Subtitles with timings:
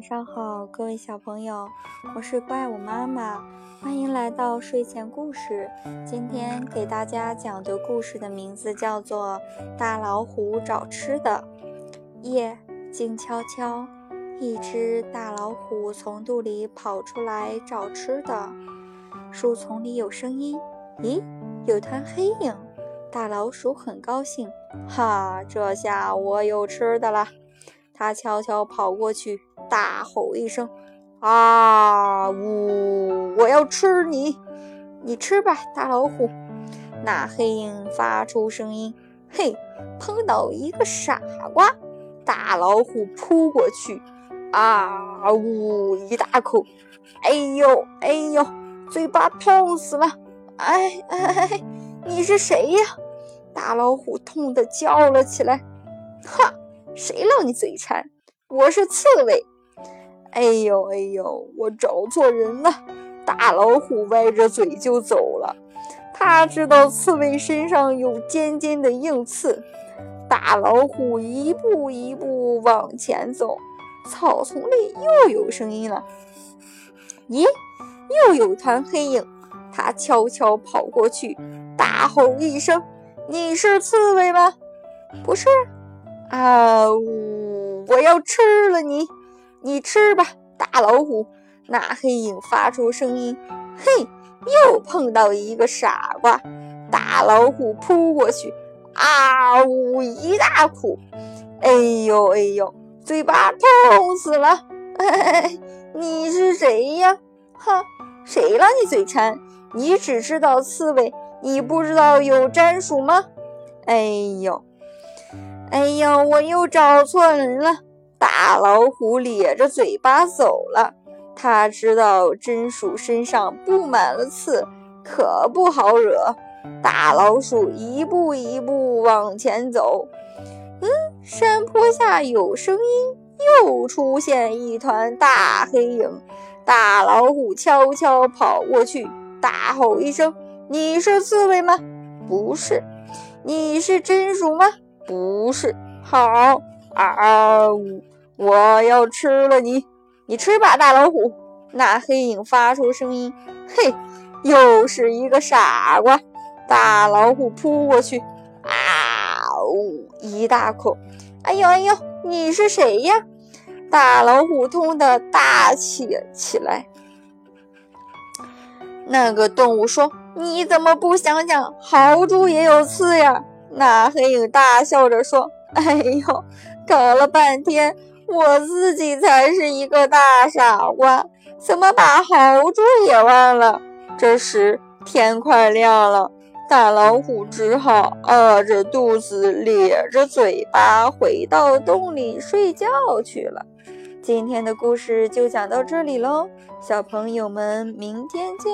[0.00, 1.68] 晚上好，各位小朋友，
[2.16, 3.44] 我是怪物妈妈，
[3.82, 5.70] 欢迎来到睡前故事。
[6.06, 9.38] 今天给大家讲的故事的名字叫做
[9.76, 11.44] 《大老虎找吃的》。
[12.22, 12.56] 夜
[12.90, 13.86] 静悄悄，
[14.40, 18.48] 一只大老虎从肚里跑出来找吃的。
[19.30, 20.58] 树丛里有声音，
[21.00, 21.22] 咦，
[21.66, 22.56] 有团黑影。
[23.12, 24.50] 大老鼠很高兴，
[24.88, 27.28] 哈，这下我有吃的了。
[27.92, 29.38] 他悄悄跑过去，
[29.70, 30.68] 大吼一声
[31.20, 33.34] ：“啊呜！
[33.38, 34.36] 我要吃你！
[35.02, 36.28] 你吃吧，大老虎！”
[37.02, 38.92] 那黑影发出声音
[39.30, 39.56] ：“嘿，
[39.98, 41.22] 碰到一个傻
[41.54, 41.74] 瓜！”
[42.26, 44.02] 大老虎扑过去，
[44.52, 45.96] 啊呜！
[45.96, 46.64] 一大口，
[47.22, 48.44] 哎呦哎呦，
[48.90, 50.06] 嘴巴痛死了！
[50.56, 51.62] 哎哎哎，
[52.04, 52.82] 你是谁呀？
[53.54, 55.64] 大老虎痛得叫了起来
[56.26, 56.52] ：“哈！”
[56.94, 58.10] 谁让你嘴馋？
[58.48, 59.46] 我是刺猬。
[60.32, 62.70] 哎呦哎呦，我找错人了！
[63.26, 65.56] 大老虎歪着嘴就走了。
[66.14, 69.62] 他知道刺猬身上有尖尖的硬刺。
[70.28, 73.58] 大老虎一步一步往前走，
[74.08, 76.04] 草丛里又有声音了。
[77.28, 77.44] 咦，
[78.26, 79.26] 又有团黑影。
[79.72, 81.36] 他悄悄跑过去，
[81.76, 82.82] 大吼一声
[83.28, 84.54] ：“你是刺猬吗
[85.24, 85.48] ？”“不是。”
[86.30, 87.84] 啊呜！
[87.88, 89.08] 我要吃了你，
[89.62, 91.26] 你吃吧，大老虎。
[91.66, 93.36] 那黑影发出声音，
[93.76, 94.08] 嘿，
[94.46, 96.40] 又碰到一个傻瓜。
[96.90, 98.52] 大老虎扑过去，
[98.94, 100.98] 啊呜，一大口。
[101.60, 101.72] 哎
[102.04, 104.66] 呦哎呦，嘴巴痛死了。
[105.94, 107.18] 你是谁呀？
[107.52, 107.84] 哈，
[108.24, 109.38] 谁让你嘴馋？
[109.74, 113.26] 你只知道刺猬，你不知道有粘鼠吗？
[113.86, 114.08] 哎
[114.40, 114.64] 呦！
[115.70, 117.78] 哎呦，我又找错人了！
[118.20, 120.92] 大老虎咧着嘴巴走了。
[121.34, 124.68] 他知道真鼠身上布满了刺，
[125.02, 126.36] 可不好惹。
[126.82, 130.06] 大老鼠一步一步往前走。
[130.82, 130.88] 嗯，
[131.24, 133.16] 山坡下有声音，
[133.64, 136.20] 又出现一团大黑影。
[136.66, 139.08] 大老虎悄悄跑过去，
[139.40, 140.34] 大吼一声
[140.68, 141.78] ：“你是刺猬吗？
[142.28, 142.82] 不是。
[143.42, 144.66] 你是真鼠吗？”
[145.08, 145.74] 不是，
[146.04, 146.60] 好
[146.94, 148.02] 啊呜！
[148.40, 149.84] 我要吃了你，
[150.24, 151.34] 你吃吧，大老虎。
[151.72, 153.34] 那黑影发出声音，
[153.68, 153.94] 嘿，
[154.42, 156.18] 又是一个傻瓜。
[156.66, 158.18] 大老虎扑过去，
[158.62, 160.96] 啊呜，一大口。
[161.42, 163.26] 哎呦哎呦，你是谁呀？
[163.90, 166.86] 大老虎痛得大起起来。
[169.06, 176.44] 那个动物说：“你怎么不想想，豪猪也有刺呀？”那黑影大笑着说：“哎呦，
[176.88, 177.94] 搞了半天，
[178.32, 181.24] 我自己才是一个大傻瓜，
[181.58, 183.80] 怎么把豪猪也忘了？”
[184.16, 186.30] 这时天快亮了，
[186.68, 192.86] 大老虎只好饿着肚子，咧着嘴巴回到洞里睡觉
[193.24, 193.64] 去了。
[194.22, 196.48] 今天的故事就讲到这里喽，
[196.80, 198.68] 小朋友们，明天见。